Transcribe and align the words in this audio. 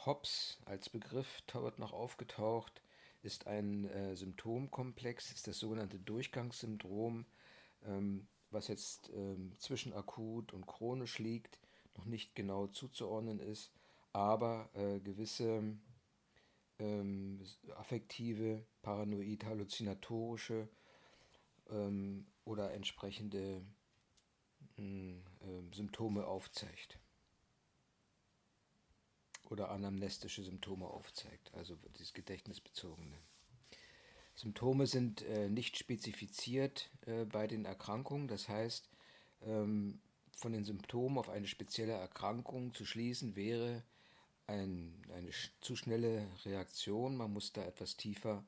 Hobbes 0.06 0.58
als 0.66 0.90
Begriff 0.90 1.44
wird 1.54 1.80
noch 1.80 1.94
aufgetaucht, 1.94 2.82
ist 3.22 3.48
ein 3.48 3.86
äh, 3.86 4.16
Symptomkomplex, 4.16 5.32
ist 5.32 5.48
das 5.48 5.60
sogenannte 5.60 6.00
Durchgangssyndrom, 6.00 7.26
ähm, 7.86 8.28
was 8.50 8.68
jetzt 8.68 9.10
ähm, 9.16 9.54
zwischen 9.60 9.94
akut 9.94 10.54
und 10.54 10.68
chronisch 10.68 11.20
liegt, 11.20 11.60
noch 11.96 12.06
nicht 12.06 12.36
genau 12.36 12.68
zuzuordnen 12.68 13.40
ist, 13.40 13.72
aber 14.12 14.70
äh, 14.74 15.00
gewisse 15.00 15.78
ähm, 16.80 17.42
affektive, 17.76 18.66
paranoid, 18.82 19.46
halluzinatorische 19.46 20.68
ähm, 21.70 22.28
oder 22.44 22.74
entsprechende 22.74 23.66
mh, 24.76 25.16
äh, 25.42 25.76
Symptome 25.76 26.26
aufzeigt 26.26 27.00
oder 29.54 29.70
anamnestische 29.70 30.44
Symptome 30.44 30.86
aufzeigt, 30.88 31.54
also 31.54 31.78
das 31.98 32.14
Gedächtnisbezogene. 32.14 33.16
Symptome 34.36 34.88
sind 34.88 35.22
äh, 35.22 35.48
nicht 35.48 35.78
spezifiziert 35.78 36.90
äh, 37.06 37.26
bei 37.26 37.46
den 37.46 37.66
Erkrankungen, 37.66 38.28
das 38.28 38.50
heißt, 38.50 38.90
ähm, 39.44 40.02
von 40.36 40.52
den 40.52 40.66
Symptomen 40.66 41.20
auf 41.20 41.30
eine 41.30 41.48
spezielle 41.48 41.94
Erkrankung 41.94 42.74
zu 42.74 42.84
schließen 42.84 43.36
wäre 43.36 43.84
ein, 44.48 45.00
eine 45.14 45.30
zu 45.62 45.76
schnelle 45.76 46.28
Reaktion. 46.46 47.16
Man 47.16 47.32
muss 47.32 47.54
da 47.54 47.64
etwas 47.64 47.96
tiefer 47.96 48.44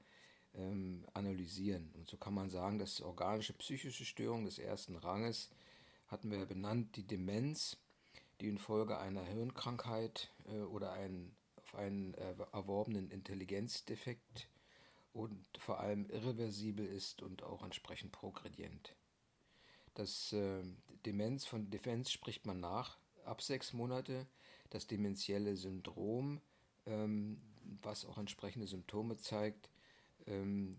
ähm, 0.55 1.05
analysieren. 1.13 1.91
Und 1.93 2.09
so 2.09 2.17
kann 2.17 2.33
man 2.33 2.49
sagen, 2.49 2.79
dass 2.79 2.99
organische 2.99 3.53
psychische 3.53 4.05
Störungen 4.05 4.45
des 4.45 4.57
ersten 4.57 4.95
Ranges 4.95 5.51
hatten 6.07 6.31
wir 6.31 6.45
benannt, 6.45 6.95
die 6.95 7.05
Demenz, 7.05 7.77
die 8.41 8.47
infolge 8.47 8.97
einer 8.97 9.23
Hirnkrankheit 9.23 10.31
äh, 10.45 10.61
oder 10.61 10.93
ein, 10.93 11.35
auf 11.55 11.75
einen 11.75 12.13
äh, 12.15 12.35
erworbenen 12.51 13.09
Intelligenzdefekt 13.09 14.49
und 15.13 15.47
vor 15.57 15.79
allem 15.79 16.05
irreversibel 16.09 16.85
ist 16.85 17.21
und 17.21 17.43
auch 17.43 17.63
entsprechend 17.63 18.11
progredient. 18.11 18.95
Das 19.93 20.33
äh, 20.33 20.61
Demenz 21.05 21.45
von 21.45 21.69
Demenz 21.69 22.11
spricht 22.11 22.45
man 22.45 22.59
nach 22.59 22.97
ab 23.23 23.41
sechs 23.41 23.73
Monate. 23.73 24.27
Das 24.69 24.87
dementielle 24.87 25.55
Syndrom, 25.55 26.41
ähm, 26.85 27.41
was 27.81 28.05
auch 28.05 28.17
entsprechende 28.17 28.67
Symptome 28.67 29.17
zeigt, 29.17 29.69
ähm, 30.27 30.77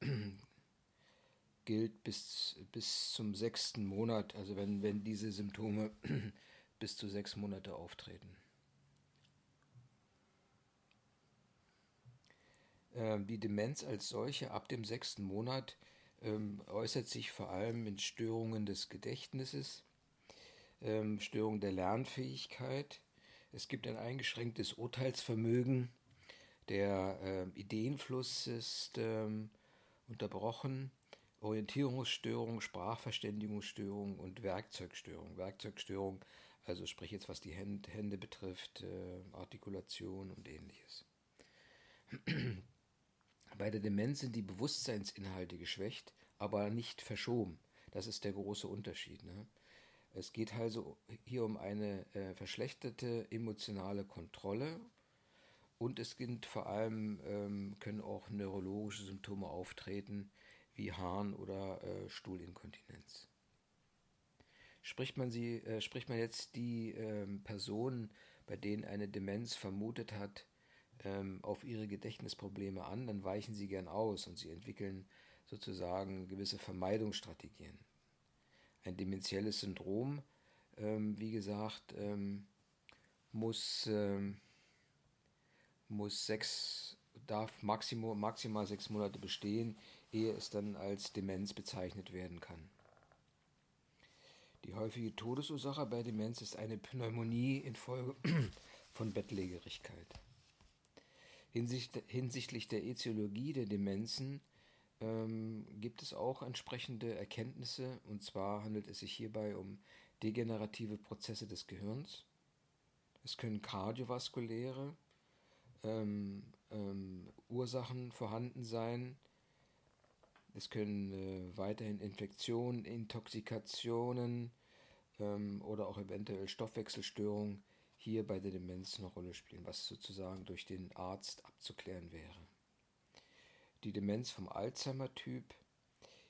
gilt 1.64 2.02
bis, 2.02 2.56
bis 2.72 3.12
zum 3.12 3.34
sechsten 3.34 3.84
Monat, 3.84 4.34
also 4.34 4.56
wenn, 4.56 4.82
wenn 4.82 5.04
diese 5.04 5.30
Symptome 5.30 5.92
bis 6.80 6.96
zu 6.96 7.08
sechs 7.08 7.36
Monate 7.36 7.74
auftreten. 7.74 8.36
Ähm, 12.94 13.26
die 13.26 13.38
Demenz 13.38 13.84
als 13.84 14.08
solche 14.08 14.50
ab 14.50 14.68
dem 14.68 14.84
sechsten 14.84 15.22
Monat 15.22 15.76
ähm, 16.22 16.60
äußert 16.66 17.06
sich 17.06 17.30
vor 17.30 17.50
allem 17.50 17.86
in 17.86 17.98
Störungen 17.98 18.66
des 18.66 18.88
Gedächtnisses, 18.88 19.84
ähm, 20.82 21.20
Störungen 21.20 21.60
der 21.60 21.72
Lernfähigkeit. 21.72 23.00
Es 23.52 23.68
gibt 23.68 23.86
ein 23.86 23.96
eingeschränktes 23.96 24.74
Urteilsvermögen, 24.74 25.90
der 26.68 27.48
Ideenfluss 27.56 28.46
ist 28.46 29.00
unterbrochen, 30.06 30.92
Orientierungsstörung, 31.40 32.60
Sprachverständigungsstörung 32.60 34.20
und 34.20 34.44
Werkzeugstörung. 34.44 35.36
Werkzeugstörung 35.36 36.24
also 36.64 36.86
sprich 36.86 37.10
jetzt, 37.10 37.28
was 37.28 37.40
die 37.40 37.52
Hände, 37.52 38.18
betrifft, 38.18 38.82
äh, 38.82 39.22
Artikulation 39.32 40.30
und 40.30 40.48
ähnliches. 40.48 41.04
Bei 43.58 43.70
der 43.70 43.80
Demenz 43.80 44.20
sind 44.20 44.36
die 44.36 44.42
Bewusstseinsinhalte 44.42 45.58
geschwächt, 45.58 46.14
aber 46.38 46.70
nicht 46.70 47.02
verschoben. 47.02 47.58
Das 47.90 48.06
ist 48.06 48.24
der 48.24 48.32
große 48.32 48.68
Unterschied. 48.68 49.22
Ne? 49.24 49.46
Es 50.12 50.32
geht 50.32 50.54
also 50.54 50.96
hier 51.24 51.44
um 51.44 51.56
eine 51.56 52.06
äh, 52.14 52.34
verschlechterte 52.34 53.26
emotionale 53.30 54.04
Kontrolle 54.04 54.80
und 55.78 55.98
es 55.98 56.16
gibt 56.16 56.46
vor 56.46 56.66
allem, 56.66 57.20
ähm, 57.24 57.76
können 57.80 58.00
auch 58.00 58.28
neurologische 58.28 59.04
Symptome 59.04 59.46
auftreten, 59.46 60.30
wie 60.74 60.92
Harn- 60.92 61.34
oder 61.34 61.82
äh, 61.82 62.08
Stuhlinkontinenz. 62.08 63.28
Spricht 64.82 65.16
man, 65.16 65.30
sie, 65.30 65.56
äh, 65.58 65.80
spricht 65.80 66.08
man 66.08 66.18
jetzt 66.18 66.56
die 66.56 66.92
ähm, 66.92 67.42
Personen, 67.44 68.10
bei 68.46 68.56
denen 68.56 68.84
eine 68.84 69.08
Demenz 69.08 69.54
vermutet 69.54 70.12
hat, 70.12 70.46
ähm, 71.04 71.38
auf 71.42 71.64
ihre 71.64 71.86
Gedächtnisprobleme 71.86 72.84
an, 72.84 73.06
dann 73.06 73.24
weichen 73.24 73.54
sie 73.54 73.68
gern 73.68 73.88
aus 73.88 74.26
und 74.26 74.38
sie 74.38 74.50
entwickeln 74.50 75.06
sozusagen 75.46 76.28
gewisse 76.28 76.58
Vermeidungsstrategien. 76.58 77.78
Ein 78.84 78.96
dementielles 78.96 79.60
Syndrom, 79.60 80.22
ähm, 80.76 81.18
wie 81.18 81.30
gesagt, 81.30 81.94
ähm, 81.96 82.46
muss, 83.32 83.86
ähm, 83.86 84.40
muss 85.88 86.26
sechs, 86.26 86.96
darf 87.26 87.62
maximum, 87.62 88.18
maximal 88.18 88.66
sechs 88.66 88.90
Monate 88.90 89.18
bestehen, 89.18 89.76
ehe 90.12 90.32
es 90.32 90.50
dann 90.50 90.76
als 90.76 91.12
Demenz 91.12 91.52
bezeichnet 91.52 92.12
werden 92.12 92.40
kann. 92.40 92.70
Die 94.64 94.74
häufige 94.74 95.14
Todesursache 95.16 95.86
bei 95.86 96.02
Demenz 96.02 96.42
ist 96.42 96.56
eine 96.56 96.76
Pneumonie 96.76 97.58
infolge 97.58 98.14
von 98.92 99.12
Bettlägerigkeit. 99.12 100.06
hinsichtlich 101.52 102.68
der 102.68 102.84
Ätiologie 102.84 103.52
der 103.52 103.66
Demenzen 103.66 104.40
ähm, 105.00 105.66
gibt 105.80 106.02
es 106.02 106.12
auch 106.12 106.42
entsprechende 106.42 107.14
Erkenntnisse, 107.14 108.00
und 108.04 108.22
zwar 108.22 108.62
handelt 108.62 108.86
es 108.86 109.00
sich 109.00 109.12
hierbei 109.12 109.56
um 109.56 109.78
degenerative 110.22 110.98
Prozesse 110.98 111.46
des 111.46 111.66
Gehirns. 111.66 112.26
Es 113.24 113.36
können 113.36 113.62
kardiovaskuläre 113.62 114.94
ähm, 115.82 116.42
ähm, 116.70 117.32
Ursachen 117.48 118.12
vorhanden 118.12 118.64
sein, 118.64 119.16
es 120.54 120.70
können 120.70 121.12
äh, 121.12 121.56
weiterhin 121.56 122.00
Infektionen, 122.00 122.84
Intoxikationen 122.84 124.50
ähm, 125.18 125.62
oder 125.62 125.86
auch 125.88 125.98
eventuell 125.98 126.48
Stoffwechselstörungen 126.48 127.62
hier 127.96 128.26
bei 128.26 128.40
der 128.40 128.50
Demenz 128.50 128.98
eine 128.98 129.08
Rolle 129.08 129.34
spielen, 129.34 129.66
was 129.66 129.86
sozusagen 129.86 130.44
durch 130.46 130.66
den 130.66 130.90
Arzt 130.96 131.44
abzuklären 131.44 132.10
wäre. 132.12 132.48
Die 133.84 133.92
Demenz 133.92 134.30
vom 134.30 134.48
Alzheimer-Typ. 134.48 135.54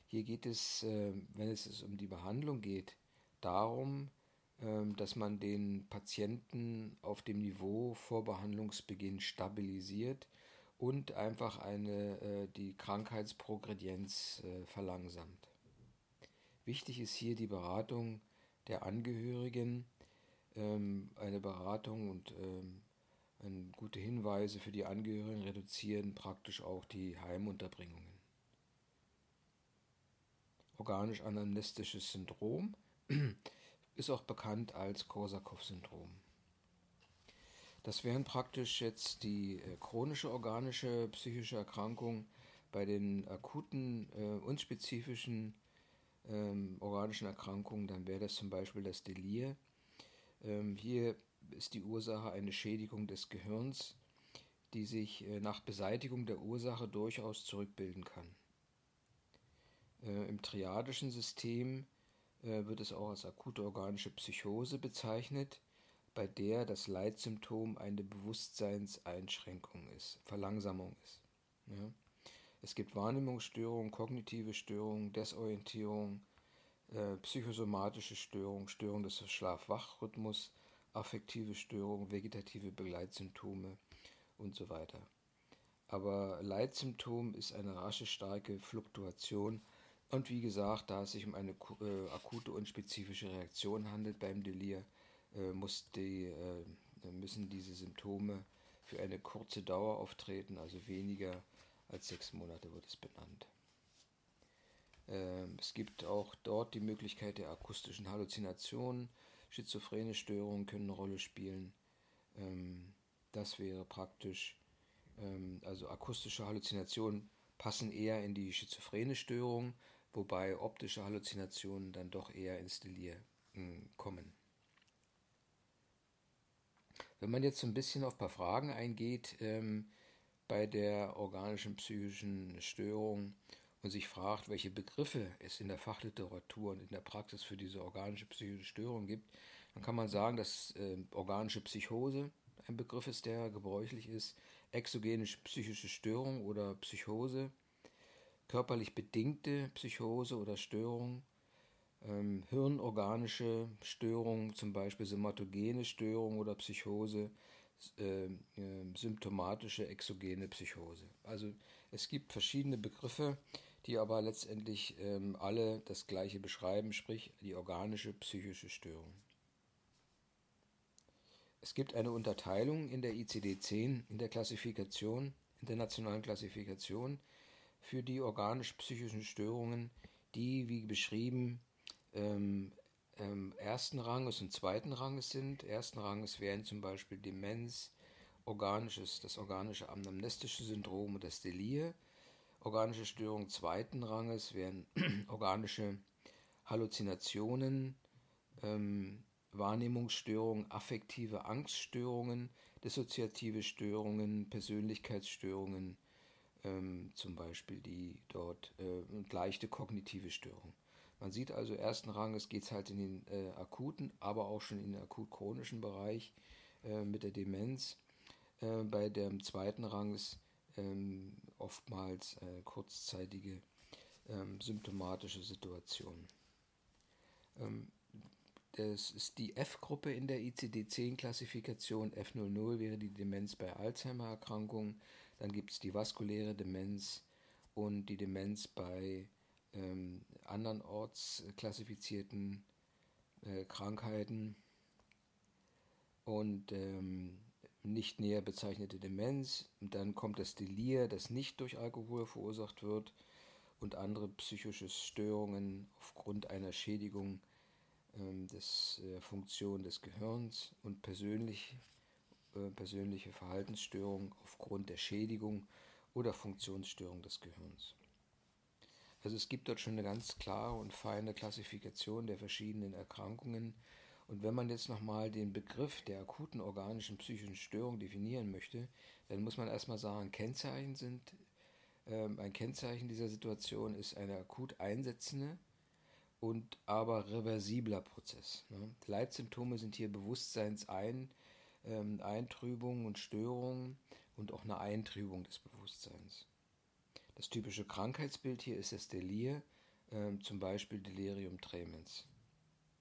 Hier 0.07 0.25
geht 0.25 0.47
es, 0.47 0.83
äh, 0.83 1.13
wenn 1.35 1.49
es 1.49 1.83
um 1.83 1.97
die 1.97 2.09
Behandlung 2.09 2.61
geht, 2.61 2.97
darum, 3.41 4.11
äh, 4.61 4.85
dass 4.97 5.17
man 5.17 5.39
den 5.39 5.87
Patienten 5.89 6.97
auf 7.03 7.23
dem 7.23 7.39
Niveau 7.39 7.95
vor 7.95 8.25
Behandlungsbeginn 8.25 9.21
stabilisiert 9.21 10.27
und 10.81 11.13
einfach 11.13 11.59
eine, 11.59 12.21
äh, 12.23 12.49
die 12.57 12.75
Krankheitsprogredienz 12.75 14.43
äh, 14.45 14.65
verlangsamt. 14.65 15.49
Wichtig 16.65 17.01
ist 17.01 17.15
hier 17.15 17.37
die 17.37 17.47
Beratung 17.47 18.23
der 18.67 18.85
Angehörigen, 18.85 19.85
ähm, 20.57 21.11
eine 21.17 21.39
Beratung 21.39 22.09
und 22.09 22.33
ähm, 23.43 23.73
gute 23.73 24.01
Hinweise 24.01 24.59
für 24.59 24.73
die 24.73 24.87
Angehörigen 24.87 25.43
reduzieren 25.43 26.15
praktisch 26.15 26.63
auch 26.63 26.87
die 26.87 27.19
Heimunterbringungen. 27.19 28.19
Organisch-anamnestisches 30.79 32.11
Syndrom 32.11 32.75
ist 33.97 34.09
auch 34.09 34.23
bekannt 34.23 34.75
als 34.75 35.09
Korsakow-Syndrom. 35.09 36.11
Das 37.83 38.05
wären 38.05 38.25
praktisch 38.25 38.81
jetzt 38.81 39.23
die 39.23 39.61
äh, 39.61 39.77
chronische 39.79 40.31
organische 40.31 41.09
psychische 41.13 41.57
Erkrankung 41.57 42.27
bei 42.73 42.85
den 42.85 43.27
akuten, 43.29 44.09
äh, 44.13 44.39
unspezifischen 44.45 45.55
ähm, 46.29 46.77
organischen 46.81 47.27
Erkrankungen, 47.27 47.87
dann 47.87 48.07
wäre 48.07 48.21
das 48.21 48.35
zum 48.35 48.51
Beispiel 48.51 48.83
das 48.83 49.03
Delir. 49.03 49.57
Ähm, 50.43 50.77
hier 50.77 51.17
ist 51.51 51.75
die 51.75 51.83
Ursache 51.83 52.33
eine 52.33 52.53
Schädigung 52.53 53.07
des 53.07 53.29
Gehirns, 53.29 53.97
die 54.75 54.85
sich 54.85 55.27
äh, 55.27 55.41
nach 55.41 55.61
Beseitigung 55.61 56.27
der 56.27 56.39
Ursache 56.39 56.87
durchaus 56.87 57.45
zurückbilden 57.45 58.05
kann. 58.05 58.27
Äh, 60.03 60.29
Im 60.29 60.43
triadischen 60.43 61.11
System 61.11 61.87
äh, 62.43 62.67
wird 62.67 62.81
es 62.81 62.93
auch 62.93 63.11
als 63.11 63.25
akute 63.25 63.65
organische 63.65 64.11
Psychose 64.11 64.79
bezeichnet, 64.79 65.61
bei 66.15 66.27
der 66.27 66.65
das 66.65 66.89
Leitsymptom 66.89 67.79
eine 67.79 68.03
Bewusstseinseinschränkung 68.03 69.89
ist, 69.97 70.19
Verlangsamung 70.25 70.97
ist. 71.05 71.21
Ja. 71.67 71.93
Es 72.63 72.75
gibt 72.75 72.95
Wahrnehmungsstörungen, 72.95 73.91
kognitive 73.91 74.53
Störungen, 74.53 75.13
Desorientierung, 75.13 76.21
äh, 76.89 77.17
psychosomatische 77.19 78.17
Störungen, 78.17 78.69
Störungen 78.69 79.05
des 79.05 79.19
Schlaf-Wach-Rhythmus, 79.31 80.53
affektive 80.93 81.55
Störungen, 81.55 82.11
vegetative 82.11 82.73
Begleitsymptome 82.73 83.79
und 84.37 84.55
so 84.57 84.69
weiter. 84.69 85.01
Aber 85.89 86.39
Leitsymptom 86.43 87.35
ist 87.35 87.53
eine 87.53 87.75
rasche, 87.77 88.07
starke 88.07 88.61
Fluktuation 88.61 89.63
und 90.11 90.29
wie 90.29 90.41
gesagt, 90.41 90.91
da 90.91 91.03
es 91.03 91.13
sich 91.13 91.27
um 91.27 91.35
eine 91.35 91.53
äh, 91.53 92.09
akute 92.11 92.53
und 92.53 92.69
spezifische 92.69 93.29
Reaktion 93.29 93.91
handelt 93.91 94.19
beim 94.19 94.43
Delir, 94.43 94.85
muss 95.55 95.91
die, 95.95 96.27
äh, 96.27 97.11
müssen 97.13 97.49
diese 97.49 97.75
Symptome 97.75 98.45
für 98.85 99.01
eine 99.01 99.19
kurze 99.19 99.63
Dauer 99.63 99.99
auftreten, 99.99 100.59
also 100.59 100.87
weniger 100.89 101.43
als 101.89 102.09
sechs 102.09 102.33
Monate 102.33 102.73
wird 102.73 102.87
es 102.87 102.97
benannt. 102.97 103.49
Ähm, 105.09 105.57
es 105.59 105.75
gibt 105.75 106.05
auch 106.05 106.35
dort 106.37 106.75
die 106.75 106.81
Möglichkeit 106.81 107.39
der 107.39 107.51
akustischen 107.51 108.09
Halluzinationen. 108.09 109.09
Schizophrene 109.51 110.15
Störungen 110.15 110.67
können 110.67 110.85
eine 110.85 110.93
Rolle 110.93 111.19
spielen. 111.19 111.73
Ähm, 112.37 112.95
das 113.33 113.59
wäre 113.59 113.85
praktisch, 113.85 114.57
ähm, 115.19 115.61
also 115.65 115.89
akustische 115.89 116.47
Halluzinationen 116.47 117.29
passen 117.59 117.91
eher 117.91 118.25
in 118.25 118.35
die 118.35 118.53
schizophrene 118.53 119.17
Störung, 119.17 119.75
wobei 120.13 120.57
optische 120.57 121.05
Halluzinationen 121.05 121.93
dann 121.93 122.11
doch 122.11 122.35
eher 122.35 122.59
ins 122.59 122.81
Delir 122.81 123.17
kommen. 123.97 124.33
Wenn 127.21 127.31
man 127.31 127.43
jetzt 127.43 127.59
so 127.59 127.67
ein 127.67 127.75
bisschen 127.75 128.03
auf 128.03 128.15
ein 128.15 128.19
paar 128.19 128.31
Fragen 128.31 128.71
eingeht 128.71 129.37
ähm, 129.41 129.93
bei 130.49 130.67
der 130.67 131.17
organischen 131.17 131.77
psychischen 131.77 132.61
Störung 132.63 133.35
und 133.83 133.91
sich 133.91 134.09
fragt, 134.09 134.49
welche 134.49 134.71
Begriffe 134.71 135.31
es 135.39 135.61
in 135.61 135.69
der 135.69 135.79
Fachliteratur 135.79 136.73
und 136.73 136.81
in 136.81 136.89
der 136.89 137.03
Praxis 137.03 137.43
für 137.43 137.59
diese 137.59 137.85
organische 137.85 138.25
psychische 138.27 138.65
Störung 138.65 139.07
gibt, 139.07 139.31
dann 139.75 139.83
kann 139.83 139.95
man 139.95 140.09
sagen, 140.09 140.39
dass 140.39 140.75
äh, 140.77 140.97
organische 141.11 141.61
Psychose 141.61 142.31
ein 142.67 142.77
Begriff 142.77 143.07
ist, 143.07 143.27
der 143.27 143.51
gebräuchlich 143.51 144.09
ist, 144.09 144.37
exogene 144.73 145.25
psychische 145.45 145.89
Störung 145.89 146.45
oder 146.45 146.75
Psychose, 146.77 147.53
körperlich 148.49 148.95
bedingte 148.95 149.71
Psychose 149.75 150.39
oder 150.39 150.57
Störung, 150.57 151.23
ähm, 152.03 152.43
hirnorganische 152.49 153.69
Störungen, 153.83 154.55
zum 154.55 154.73
Beispiel 154.73 155.07
somatogene 155.07 155.85
Störung 155.85 156.39
oder 156.39 156.55
Psychose, 156.55 157.31
äh, 157.99 158.27
äh, 158.27 158.31
symptomatische 158.95 159.89
exogene 159.89 160.49
Psychose. 160.49 161.09
Also 161.23 161.53
es 161.91 162.09
gibt 162.09 162.33
verschiedene 162.33 162.77
Begriffe, 162.77 163.39
die 163.87 163.99
aber 163.99 164.21
letztendlich 164.21 164.97
ähm, 164.99 165.37
alle 165.37 165.81
das 165.87 166.07
gleiche 166.07 166.41
beschreiben, 166.41 166.93
sprich 166.93 167.33
die 167.41 167.55
organische 167.55 168.13
psychische 168.13 168.69
Störung. 168.69 169.15
Es 171.63 171.75
gibt 171.75 171.95
eine 171.95 172.11
Unterteilung 172.11 172.89
in 172.89 173.03
der 173.03 173.13
ICD-10, 173.13 174.03
in 174.09 174.19
der 174.19 174.29
Klassifikation, 174.29 175.35
in 175.61 175.67
der 175.67 175.77
nationalen 175.77 176.23
Klassifikation 176.23 177.19
für 177.81 178.03
die 178.03 178.21
organisch-psychischen 178.21 179.23
Störungen, 179.23 179.91
die, 180.35 180.69
wie 180.69 180.87
beschrieben, 180.87 181.61
ähm, 182.15 182.73
ähm, 183.19 183.53
ersten 183.59 183.99
Ranges 183.99 184.41
und 184.41 184.53
zweiten 184.53 184.93
Ranges 184.93 185.31
sind. 185.31 185.65
Ersten 185.65 185.99
Ranges 185.99 186.41
wären 186.41 186.65
zum 186.65 186.81
Beispiel 186.81 187.19
Demenz, 187.19 187.93
organisches, 188.45 189.21
das 189.21 189.39
organische 189.39 189.89
amnestische 189.89 190.65
Syndrom 190.65 191.15
und 191.15 191.25
das 191.25 191.41
Delir. 191.41 191.95
Organische 192.61 193.07
Störungen 193.07 193.49
zweiten 193.49 194.03
Ranges 194.03 194.55
wären 194.55 194.87
organische 195.29 195.99
Halluzinationen, 196.65 197.97
ähm, 198.63 199.25
Wahrnehmungsstörungen, 199.53 200.71
affektive 200.71 201.45
Angststörungen, 201.45 202.51
dissoziative 202.85 203.63
Störungen, 203.63 204.49
Persönlichkeitsstörungen, 204.49 205.97
ähm, 206.65 207.11
zum 207.15 207.35
Beispiel 207.35 207.81
die 207.81 208.19
dort 208.29 208.73
äh, 208.79 209.03
leichte 209.33 209.69
kognitive 209.69 210.31
Störungen. 210.31 210.75
Man 211.21 211.33
sieht 211.33 211.53
also 211.53 211.75
ersten 211.75 212.11
Ranges 212.11 212.49
geht 212.49 212.65
es 212.65 212.73
halt 212.73 212.91
in 212.91 212.99
den 212.99 213.27
äh, 213.27 213.51
akuten, 213.57 214.11
aber 214.21 214.47
auch 214.47 214.63
schon 214.63 214.83
in 214.83 214.93
den 214.93 215.03
akut-chronischen 215.03 215.81
Bereich 215.81 216.33
äh, 216.83 217.05
mit 217.05 217.23
der 217.23 217.31
Demenz. 217.31 217.99
Äh, 218.61 218.85
bei 218.85 219.11
dem 219.11 219.43
zweiten 219.43 219.85
Ranges 219.85 220.39
ähm, 220.77 221.37
oftmals 221.59 222.37
äh, 222.39 222.63
kurzzeitige 222.65 223.61
ähm, 224.29 224.61
symptomatische 224.61 225.43
Situation. 225.43 226.27
Ähm, 227.59 227.89
das 228.73 229.11
ist 229.11 229.37
die 229.37 229.57
F-Gruppe 229.57 230.13
in 230.13 230.27
der 230.27 230.41
ICD-10-Klassifikation. 230.41 232.13
F00 232.13 232.79
wäre 232.79 232.97
die 232.97 233.13
Demenz 233.13 233.57
bei 233.57 233.75
Alzheimer-Erkrankungen. 233.75 235.01
Dann 235.39 235.53
gibt 235.53 235.73
es 235.73 235.81
die 235.81 235.93
vaskuläre 235.93 236.55
Demenz 236.55 237.23
und 237.75 238.07
die 238.07 238.17
Demenz 238.17 238.69
bei 238.69 239.27
ähm, 239.75 240.23
andernorts 240.45 241.45
klassifizierten 241.57 242.65
äh, 243.43 243.65
Krankheiten 243.65 244.57
und 246.25 246.73
ähm, 246.73 247.39
nicht 247.83 248.21
näher 248.21 248.43
bezeichnete 248.43 248.99
Demenz. 248.99 249.69
Und 249.81 249.95
dann 249.95 250.15
kommt 250.15 250.39
das 250.39 250.55
Delir, 250.55 251.09
das 251.09 251.31
nicht 251.31 251.61
durch 251.61 251.79
Alkohol 251.79 252.27
verursacht 252.27 252.83
wird 252.83 253.13
und 253.81 253.95
andere 253.95 254.29
psychische 254.29 254.89
Störungen 254.89 255.89
aufgrund 255.99 256.51
einer 256.51 256.73
Schädigung 256.73 257.41
ähm, 258.19 258.47
des 258.49 259.01
äh, 259.05 259.21
Funktion 259.21 259.83
des 259.83 260.03
Gehirns 260.03 260.73
und 260.83 261.03
persönlich, 261.03 261.77
äh, 262.55 262.71
persönliche 262.71 263.33
Verhaltensstörungen 263.33 264.33
aufgrund 264.43 264.91
der 264.91 264.99
Schädigung 264.99 265.67
oder 266.13 266.33
Funktionsstörung 266.35 267.23
des 267.23 267.41
Gehirns. 267.41 267.95
Also 269.23 269.37
es 269.37 269.49
gibt 269.49 269.69
dort 269.69 269.81
schon 269.81 269.95
eine 269.95 270.03
ganz 270.03 270.39
klare 270.39 270.77
und 270.77 270.93
feine 270.93 271.35
Klassifikation 271.35 272.27
der 272.27 272.39
verschiedenen 272.39 272.95
Erkrankungen. 272.95 273.75
Und 274.29 274.43
wenn 274.43 274.55
man 274.55 274.71
jetzt 274.71 274.89
nochmal 274.89 275.31
den 275.31 275.53
Begriff 275.53 276.03
der 276.03 276.21
akuten 276.21 276.61
organischen 276.61 277.19
psychischen 277.19 277.57
Störung 277.57 277.99
definieren 277.99 278.51
möchte, 278.51 278.89
dann 279.29 279.43
muss 279.43 279.57
man 279.57 279.69
erstmal 279.69 279.99
sagen, 279.99 280.31
Kennzeichen 280.31 280.95
sind, 280.95 281.35
äh, 282.07 282.25
ein 282.25 282.53
Kennzeichen 282.53 283.09
dieser 283.09 283.29
Situation 283.29 283.95
ist 283.95 284.17
eine 284.17 284.39
akut 284.39 284.79
einsetzende 284.81 285.59
und 286.41 286.79
aber 286.87 287.29
reversibler 287.29 288.01
Prozess. 288.01 288.65
Ne? 288.71 288.91
Leitsymptome 289.07 289.79
sind 289.79 289.97
hier 289.97 290.11
Bewusstseinsein, 290.11 291.29
ähm, 291.85 292.21
Eintrübung 292.23 293.07
und 293.07 293.19
Störung 293.19 293.97
und 294.37 294.53
auch 294.53 294.65
eine 294.65 294.79
Eintrübung 294.79 295.45
des 295.45 295.59
Bewusstseins. 295.59 296.47
Das 297.41 297.49
typische 297.49 297.87
Krankheitsbild 297.87 298.61
hier 298.61 298.77
ist 298.77 298.93
das 298.93 299.09
Delir, 299.09 299.63
äh, 300.11 300.39
zum 300.43 300.61
Beispiel 300.61 300.99
Delirium 300.99 301.59
tremens. 301.59 302.27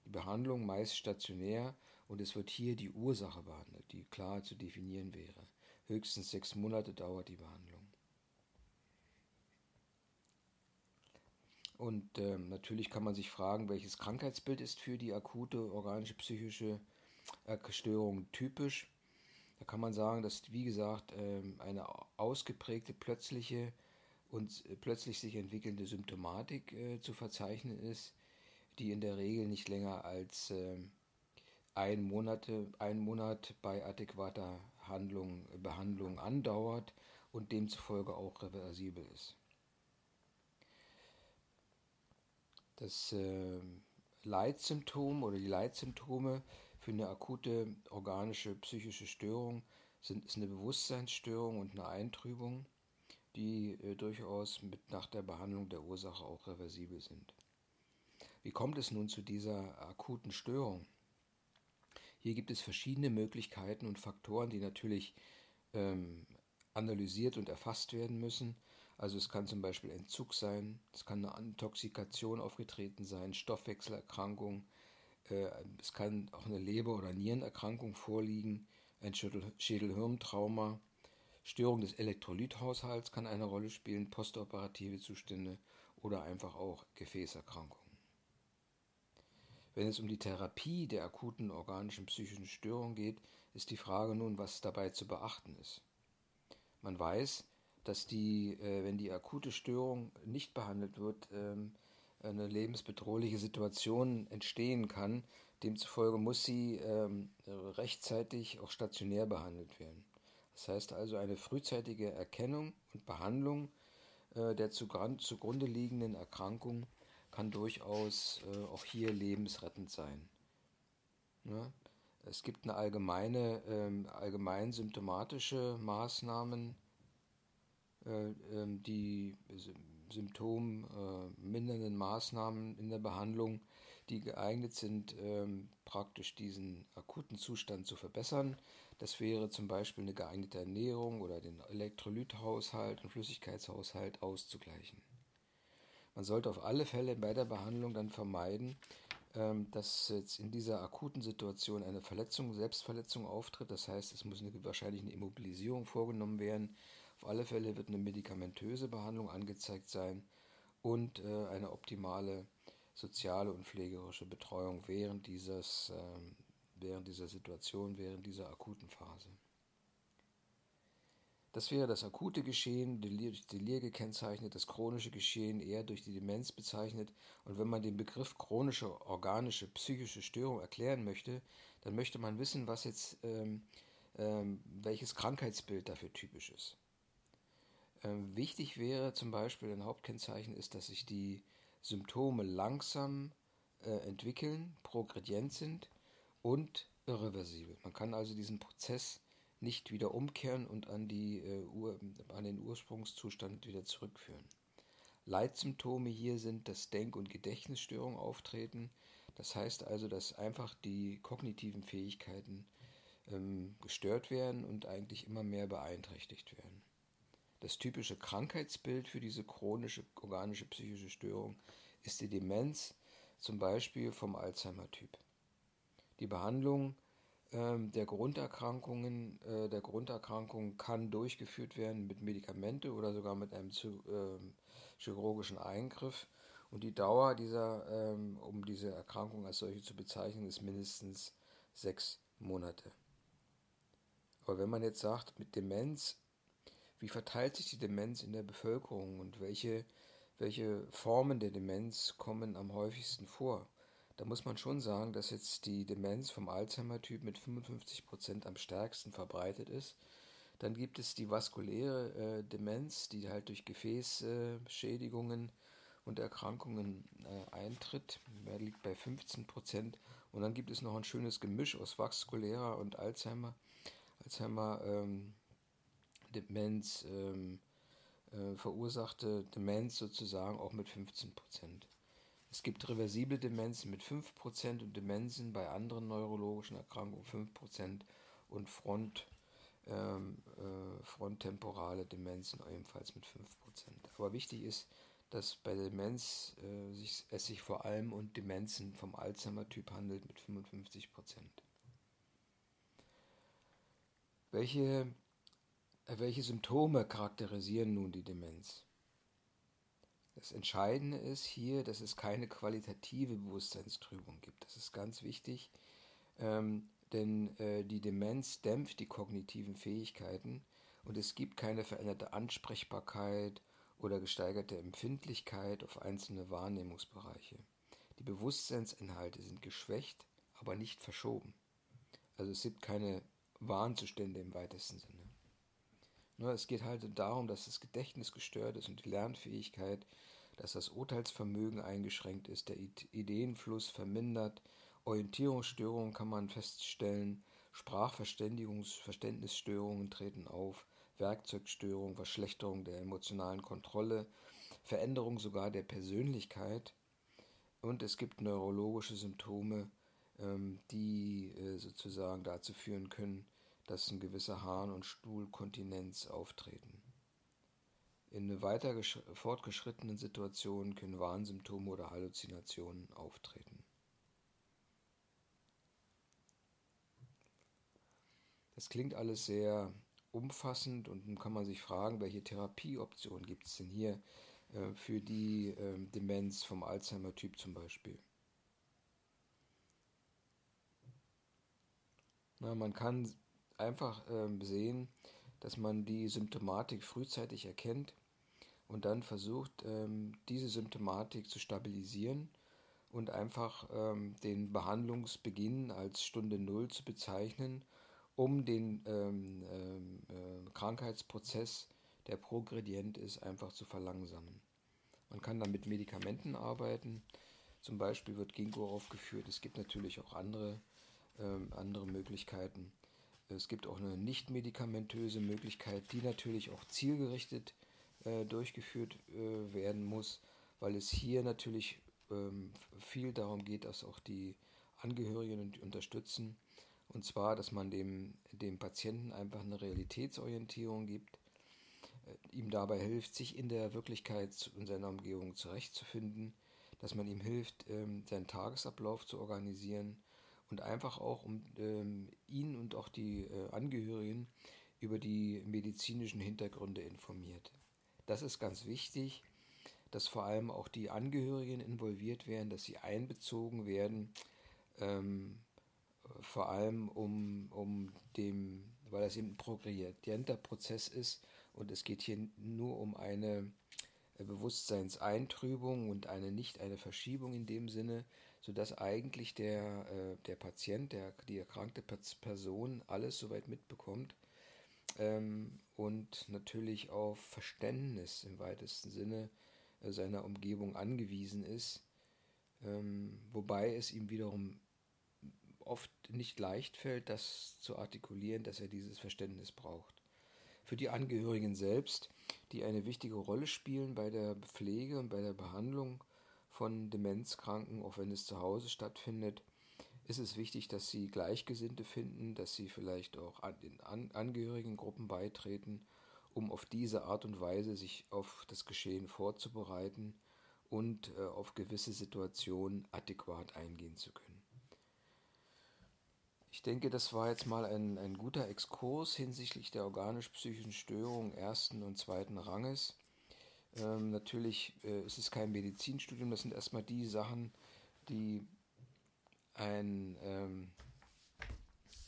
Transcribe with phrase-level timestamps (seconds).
[0.06, 1.74] Die Behandlung meist stationär
[2.08, 5.46] und es wird hier die Ursache behandelt, die klar zu definieren wäre.
[5.88, 7.86] Höchstens sechs Monate dauert die Behandlung.
[11.76, 16.80] Und äh, natürlich kann man sich fragen, welches Krankheitsbild ist für die akute organische psychische
[17.44, 18.90] äh, Störung typisch.
[19.58, 21.84] Da kann man sagen, dass, wie gesagt, äh, eine
[22.16, 23.74] ausgeprägte plötzliche
[24.30, 28.14] und äh, plötzlich sich entwickelnde Symptomatik äh, zu verzeichnen ist,
[28.78, 30.78] die in der Regel nicht länger als äh,
[31.74, 36.94] ein, Monate, ein Monat bei adäquater Handlung, Behandlung andauert
[37.32, 39.36] und demzufolge auch reversibel ist.
[42.76, 43.60] Das äh,
[44.22, 46.42] Leitsymptom oder die Leitsymptome
[46.78, 49.62] für eine akute organische psychische Störung
[50.00, 52.66] sind, ist eine Bewusstseinsstörung und eine Eintrübung,
[53.36, 57.34] die äh, durchaus mit nach der Behandlung der Ursache auch reversibel sind.
[58.42, 60.86] Wie kommt es nun zu dieser akuten Störung?
[62.20, 65.14] Hier gibt es verschiedene Möglichkeiten und Faktoren, die natürlich
[65.72, 66.26] ähm,
[66.74, 68.56] analysiert und erfasst werden müssen.
[68.98, 74.66] Also es kann zum Beispiel Entzug sein, es kann eine Intoxikation aufgetreten sein, Stoffwechselerkrankung,
[75.30, 75.48] äh,
[75.80, 78.66] es kann auch eine Leber- oder Nierenerkrankung vorliegen,
[79.00, 80.78] ein Schädelhirntrauma,
[81.42, 85.58] Störung des Elektrolythaushalts kann eine Rolle spielen, postoperative Zustände
[86.02, 87.98] oder einfach auch Gefäßerkrankungen.
[89.74, 93.20] Wenn es um die Therapie der akuten organischen psychischen Störung geht,
[93.54, 95.82] ist die Frage nun, was dabei zu beachten ist.
[96.82, 97.44] Man weiß,
[97.84, 101.72] dass die, äh, wenn die akute Störung nicht behandelt wird, ähm,
[102.22, 105.24] eine lebensbedrohliche Situation entstehen kann.
[105.62, 110.04] Demzufolge muss sie ähm, rechtzeitig auch stationär behandelt werden.
[110.60, 113.70] Das heißt also eine frühzeitige Erkennung und Behandlung
[114.34, 116.86] äh, der zugrunde liegenden Erkrankung
[117.30, 120.28] kann durchaus äh, auch hier lebensrettend sein.
[121.44, 121.72] Ja?
[122.24, 126.74] Es gibt eine allgemeine, ähm, allgemein symptomatische Maßnahmen,
[128.04, 129.38] äh, ähm, die
[130.10, 133.62] symptommindernden Maßnahmen in der Behandlung,
[134.10, 138.58] die geeignet sind, ähm, praktisch diesen akuten Zustand zu verbessern.
[139.00, 145.00] Das wäre zum Beispiel eine geeignete Ernährung oder den Elektrolythaushalt und Flüssigkeitshaushalt auszugleichen.
[146.14, 148.76] Man sollte auf alle Fälle bei der Behandlung dann vermeiden,
[149.34, 153.70] ähm, dass jetzt in dieser akuten Situation eine Verletzung, Selbstverletzung auftritt.
[153.70, 156.76] Das heißt, es muss eine, wahrscheinlich eine Immobilisierung vorgenommen werden.
[157.22, 160.22] Auf alle Fälle wird eine medikamentöse Behandlung angezeigt sein
[160.82, 162.46] und äh, eine optimale
[162.92, 166.36] soziale und pflegerische Betreuung während dieses ähm,
[166.82, 169.28] während dieser Situation, während dieser akuten Phase.
[171.52, 176.52] Das wäre das akute Geschehen, durch Delir gekennzeichnet, das chronische Geschehen eher durch die Demenz
[176.52, 177.12] bezeichnet.
[177.44, 181.42] Und wenn man den Begriff chronische, organische, psychische Störung erklären möchte,
[181.80, 183.62] dann möchte man wissen, was jetzt, ähm,
[184.16, 186.76] ähm, welches Krankheitsbild dafür typisch ist.
[188.04, 191.42] Ähm, wichtig wäre zum Beispiel, ein Hauptkennzeichen ist, dass sich die
[191.82, 193.32] Symptome langsam
[193.82, 195.90] äh, entwickeln, progredient sind
[196.42, 197.76] und irreversibel.
[197.82, 199.20] Man kann also diesen Prozess
[199.60, 201.98] nicht wieder umkehren und an, die, äh, Ur,
[202.28, 204.44] an den Ursprungszustand wieder zurückführen.
[205.26, 208.90] Leitsymptome hier sind, dass Denk- und Gedächtnisstörungen auftreten.
[209.34, 212.66] Das heißt also, dass einfach die kognitiven Fähigkeiten
[213.28, 216.82] ähm, gestört werden und eigentlich immer mehr beeinträchtigt werden.
[217.60, 221.56] Das typische Krankheitsbild für diese chronische organische psychische Störung
[222.02, 222.94] ist die Demenz,
[223.38, 225.18] zum Beispiel vom Alzheimer-Typ.
[226.20, 226.94] Die Behandlung
[227.52, 233.70] ähm, der Grunderkrankungen, äh, der Grunderkrankung kann durchgeführt werden mit Medikamente oder sogar mit einem
[234.06, 234.54] ähm,
[234.98, 236.28] chirurgischen Eingriff.
[236.70, 241.34] Und die Dauer dieser, ähm, um diese Erkrankung als solche zu bezeichnen, ist mindestens
[241.74, 242.92] sechs Monate.
[244.44, 246.18] Aber wenn man jetzt sagt, mit Demenz,
[247.00, 249.84] wie verteilt sich die Demenz in der Bevölkerung und welche,
[250.38, 253.66] welche Formen der Demenz kommen am häufigsten vor?
[254.20, 258.54] Da muss man schon sagen, dass jetzt die Demenz vom Alzheimer-Typ mit 55 Prozent am
[258.54, 259.96] stärksten verbreitet ist.
[260.58, 265.52] Dann gibt es die vaskuläre äh, Demenz, die halt durch Gefäßschädigungen äh,
[266.04, 268.20] und Erkrankungen äh, eintritt.
[268.44, 269.98] Der liegt bei 15 Prozent.
[270.32, 273.54] Und dann gibt es noch ein schönes Gemisch aus vaskulärer und Alzheimer.
[274.22, 275.32] Alzheimer ähm,
[276.34, 277.58] Demenz ähm,
[278.32, 281.89] äh, verursachte Demenz sozusagen auch mit 15 Prozent.
[282.50, 288.00] Es gibt reversible Demenzen mit 5% und Demenzen bei anderen neurologischen Erkrankungen 5%
[288.48, 289.26] und Front,
[289.86, 294.10] ähm, äh, fronttemporale Demenzen ebenfalls mit 5%.
[294.16, 294.88] Aber wichtig ist,
[295.30, 300.36] dass bei Demenz äh, sich, es sich vor allem um Demenzen vom Alzheimer-Typ handelt mit
[300.40, 301.06] 55%.
[304.50, 305.06] Welche,
[306.06, 308.84] äh, welche Symptome charakterisieren nun die Demenz?
[310.40, 314.64] Das Entscheidende ist hier, dass es keine qualitative Bewusstseinstrübung gibt.
[314.64, 315.70] Das ist ganz wichtig,
[316.38, 320.64] ähm, denn äh, die Demenz dämpft die kognitiven Fähigkeiten
[321.04, 323.60] und es gibt keine veränderte Ansprechbarkeit
[323.98, 327.58] oder gesteigerte Empfindlichkeit auf einzelne Wahrnehmungsbereiche.
[328.18, 330.24] Die Bewusstseinsinhalte sind geschwächt,
[330.58, 331.52] aber nicht verschoben.
[332.38, 333.22] Also es gibt keine
[333.60, 335.19] Warnzustände im weitesten Sinne.
[336.40, 340.04] Nur es geht halt darum, dass das Gedächtnis gestört ist und die Lernfähigkeit
[340.60, 342.76] dass das Urteilsvermögen eingeschränkt ist, der
[343.12, 344.60] Ideenfluss vermindert,
[345.04, 354.26] Orientierungsstörungen kann man feststellen, Sprachverständigungsverständnisstörungen treten auf, Werkzeugstörung, Verschlechterung der emotionalen Kontrolle,
[354.82, 356.92] Veränderung sogar der Persönlichkeit.
[357.80, 359.90] Und es gibt neurologische Symptome,
[360.38, 363.46] ähm, die äh, sozusagen dazu führen können,
[363.90, 367.02] dass ein gewisser Harn- und Stuhlkontinenz auftreten.
[368.30, 368.94] In weiter
[369.34, 373.82] fortgeschrittenen Situationen können Warnsymptome oder Halluzinationen auftreten.
[378.76, 379.92] Das klingt alles sehr
[380.30, 384.22] umfassend und nun kann man sich fragen, welche Therapieoptionen gibt es denn hier
[384.68, 388.22] äh, für die äh, Demenz vom Alzheimer-Typ zum Beispiel.
[392.60, 393.34] Na, man kann
[393.80, 395.08] einfach äh, sehen,
[395.60, 398.14] dass man die Symptomatik frühzeitig erkennt
[398.88, 402.48] und dann versucht, ähm, diese Symptomatik zu stabilisieren
[403.12, 407.84] und einfach ähm, den Behandlungsbeginn als Stunde Null zu bezeichnen,
[408.36, 411.88] um den ähm, ähm, äh, Krankheitsprozess,
[412.26, 414.60] der progredient ist, einfach zu verlangsamen.
[415.30, 417.22] Man kann dann mit Medikamenten arbeiten.
[417.80, 419.48] Zum Beispiel wird Ginkgo aufgeführt.
[419.48, 420.80] Es gibt natürlich auch andere,
[421.38, 422.92] ähm, andere Möglichkeiten.
[423.50, 427.74] Es gibt auch eine nicht medikamentöse Möglichkeit, die natürlich auch zielgerichtet
[428.24, 430.40] äh, durchgeführt äh, werden muss,
[430.78, 431.98] weil es hier natürlich
[432.30, 434.54] ähm, viel darum geht, dass auch die
[434.98, 436.56] Angehörigen unterstützen.
[437.08, 441.36] Und zwar, dass man dem, dem Patienten einfach eine Realitätsorientierung gibt,
[442.26, 446.52] äh, ihm dabei hilft, sich in der Wirklichkeit und seiner Umgebung zurechtzufinden,
[447.00, 450.16] dass man ihm hilft, ähm, seinen Tagesablauf zu organisieren
[450.70, 454.46] und einfach auch um ähm, ihn und auch die äh, Angehörigen
[455.00, 457.72] über die medizinischen Hintergründe informiert.
[458.26, 459.42] Das ist ganz wichtig,
[460.10, 464.32] dass vor allem auch die Angehörigen involviert werden, dass sie einbezogen werden,
[464.98, 465.58] ähm,
[466.42, 472.22] vor allem um, um dem, weil das eben ein progredienter Prozess ist und es geht
[472.22, 473.70] hier nur um eine
[474.38, 478.24] äh, Bewusstseinseintrübung und eine nicht eine Verschiebung in dem Sinne,
[478.60, 484.34] sodass eigentlich der, äh, der Patient, der, die erkrankte Person alles soweit mitbekommt
[485.18, 489.50] ähm, und natürlich auf Verständnis im weitesten Sinne
[490.00, 492.04] äh, seiner Umgebung angewiesen ist,
[492.84, 494.80] ähm, wobei es ihm wiederum
[495.80, 500.22] oft nicht leicht fällt, das zu artikulieren, dass er dieses Verständnis braucht.
[500.84, 502.30] Für die Angehörigen selbst,
[502.72, 506.22] die eine wichtige Rolle spielen bei der Pflege und bei der Behandlung
[506.80, 509.62] von Demenzkranken, auch wenn es zu Hause stattfindet,
[510.28, 514.00] ist es wichtig, dass sie Gleichgesinnte finden, dass sie vielleicht auch in
[514.32, 516.06] Angehörigengruppen beitreten,
[516.54, 520.40] um auf diese Art und Weise sich auf das Geschehen vorzubereiten
[520.88, 524.62] und äh, auf gewisse Situationen adäquat eingehen zu können.
[526.70, 532.02] Ich denke, das war jetzt mal ein, ein guter Exkurs hinsichtlich der organisch-psychischen Störungen ersten
[532.02, 533.19] und zweiten Ranges.
[533.96, 537.72] Ähm, natürlich äh, ist es kein Medizinstudium, das sind erstmal die Sachen,
[538.28, 538.66] die
[539.74, 540.92] ein, ähm,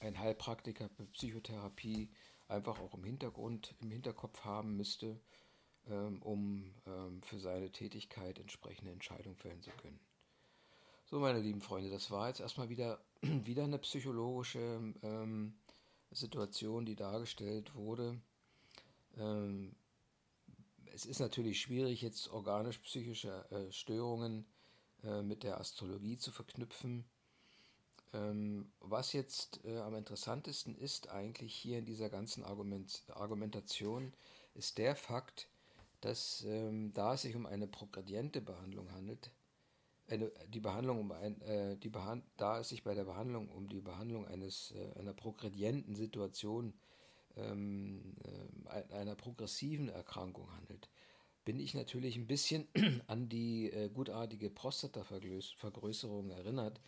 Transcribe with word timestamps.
ein 0.01 0.19
Heilpraktiker 0.19 0.89
für 0.89 1.07
Psychotherapie 1.07 2.11
einfach 2.49 2.79
auch 2.81 2.95
im 2.95 3.05
Hintergrund, 3.05 3.75
im 3.81 3.91
Hinterkopf 3.91 4.45
haben 4.45 4.77
müsste, 4.77 5.21
ähm, 5.89 6.21
um 6.23 6.75
ähm, 6.87 7.23
für 7.23 7.39
seine 7.39 7.71
Tätigkeit 7.71 8.39
entsprechende 8.39 8.93
Entscheidungen 8.93 9.37
fällen 9.37 9.63
zu 9.63 9.71
können. 9.71 10.01
So, 11.05 11.19
meine 11.19 11.41
lieben 11.41 11.61
Freunde, 11.61 11.91
das 11.91 12.11
war 12.11 12.29
jetzt 12.29 12.41
erstmal 12.41 12.69
wieder, 12.69 13.05
wieder 13.23 13.65
eine 13.65 13.79
psychologische 13.79 14.95
ähm, 15.03 15.55
Situation, 16.11 16.87
die 16.87 16.97
dargestellt 16.97 17.75
wurde. 17.75 18.21
Es 20.95 21.07
ist 21.07 21.21
natürlich 21.21 21.61
schwierig, 21.61 22.03
jetzt 22.03 22.29
organisch-psychische 22.29 23.51
äh, 23.51 23.73
Störungen 23.73 24.45
äh, 25.03 25.23
mit 25.23 25.43
der 25.43 25.59
Astrologie 25.59 26.19
zu 26.19 26.31
verknüpfen. 26.31 27.07
Ähm, 28.13 28.71
was 28.81 29.15
jetzt 29.15 29.65
äh, 29.65 29.79
am 29.79 29.95
interessantesten 29.95 30.77
ist 30.77 31.09
eigentlich 31.09 31.55
hier 31.55 31.79
in 31.79 31.87
dieser 31.87 32.11
ganzen 32.11 32.45
Argument 32.45 33.03
Argumentation, 33.09 34.13
ist 34.55 34.77
der 34.77 34.95
Fakt, 34.95 35.49
dass 36.03 36.45
ähm, 36.47 36.93
da 36.93 37.15
es 37.15 37.23
sich 37.23 37.35
um 37.37 37.47
eine 37.47 37.67
progrediente 37.67 38.43
Behandlung 38.43 38.93
handelt, 38.93 39.31
die 40.49 40.61
Behandlung 40.61 41.01
um 41.01 41.13
ein, 41.13 41.41
äh, 41.41 41.77
die 41.79 41.89
Behand 41.89 42.25
da 42.37 42.61
es 42.61 42.69
sich 42.69 42.83
bei 42.83 42.95
der 42.95 43.05
Behandlung 43.05 43.49
um 43.49 43.69
die 43.69 43.81
Behandlung 43.81 44.27
eines 44.27 44.73
äh, 44.73 44.99
einer 44.99 45.15
progredienten 45.15 45.95
Situation 45.95 46.75
ähm, 47.37 48.15
äh, 48.67 48.95
einer 48.95 49.15
progressiven 49.15 49.89
Erkrankung 49.89 50.51
handelt, 50.53 50.89
bin 51.45 51.59
ich 51.59 51.75
natürlich 51.75 52.17
ein 52.17 52.27
bisschen 52.27 52.69
an 53.07 53.29
die 53.29 53.71
äh, 53.71 53.89
gutartige 53.89 54.51
Prostatavergrößerung 54.51 56.31
erinnert, 56.31 56.81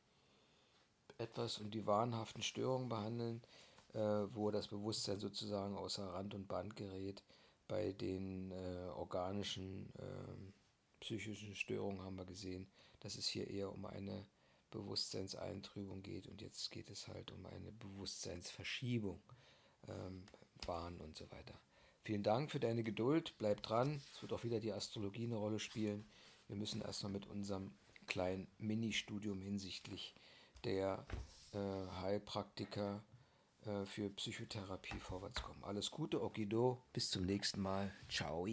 etwas 1.18 1.58
und 1.58 1.74
die 1.74 1.84
wahnhaften 1.84 2.44
Störungen 2.44 2.88
behandeln, 2.88 3.42
wo 3.98 4.50
das 4.50 4.68
Bewusstsein 4.68 5.18
sozusagen 5.20 5.76
außer 5.76 6.04
Rand 6.12 6.34
und 6.34 6.48
Band 6.48 6.76
gerät. 6.76 7.22
Bei 7.68 7.92
den 7.92 8.50
äh, 8.50 8.88
organischen 8.94 9.88
äh, 9.98 11.00
psychischen 11.00 11.54
Störungen 11.54 12.02
haben 12.02 12.16
wir 12.16 12.24
gesehen, 12.24 12.66
dass 13.00 13.16
es 13.16 13.26
hier 13.26 13.48
eher 13.48 13.72
um 13.72 13.86
eine 13.86 14.26
Bewusstseinseintrübung 14.70 16.02
geht 16.02 16.26
und 16.26 16.42
jetzt 16.42 16.70
geht 16.70 16.90
es 16.90 17.08
halt 17.08 17.30
um 17.30 17.46
eine 17.46 17.70
Bewusstseinsverschiebung, 17.72 19.20
ähm, 19.88 20.24
Wahn 20.66 21.00
und 21.00 21.16
so 21.16 21.30
weiter. 21.30 21.54
Vielen 22.02 22.22
Dank 22.22 22.50
für 22.50 22.60
deine 22.60 22.82
Geduld. 22.82 23.34
Bleib 23.38 23.62
dran. 23.62 24.02
Es 24.12 24.20
wird 24.20 24.32
auch 24.32 24.44
wieder 24.44 24.60
die 24.60 24.72
Astrologie 24.72 25.24
eine 25.24 25.36
Rolle 25.36 25.58
spielen. 25.58 26.04
Wir 26.48 26.56
müssen 26.56 26.82
erstmal 26.82 27.12
mit 27.12 27.26
unserem 27.26 27.72
kleinen 28.06 28.46
Mini-Studium 28.58 29.40
hinsichtlich 29.40 30.14
der 30.64 31.06
äh, 31.52 31.58
Heilpraktiker 32.02 32.96
äh, 32.96 33.13
für 33.86 34.10
Psychotherapie 34.10 34.98
vorwärts 35.00 35.42
kommen. 35.42 35.64
Alles 35.64 35.90
Gute, 35.90 36.22
Okido. 36.22 36.82
Bis 36.92 37.10
zum 37.10 37.24
nächsten 37.24 37.60
Mal. 37.60 37.92
Ciao. 38.08 38.46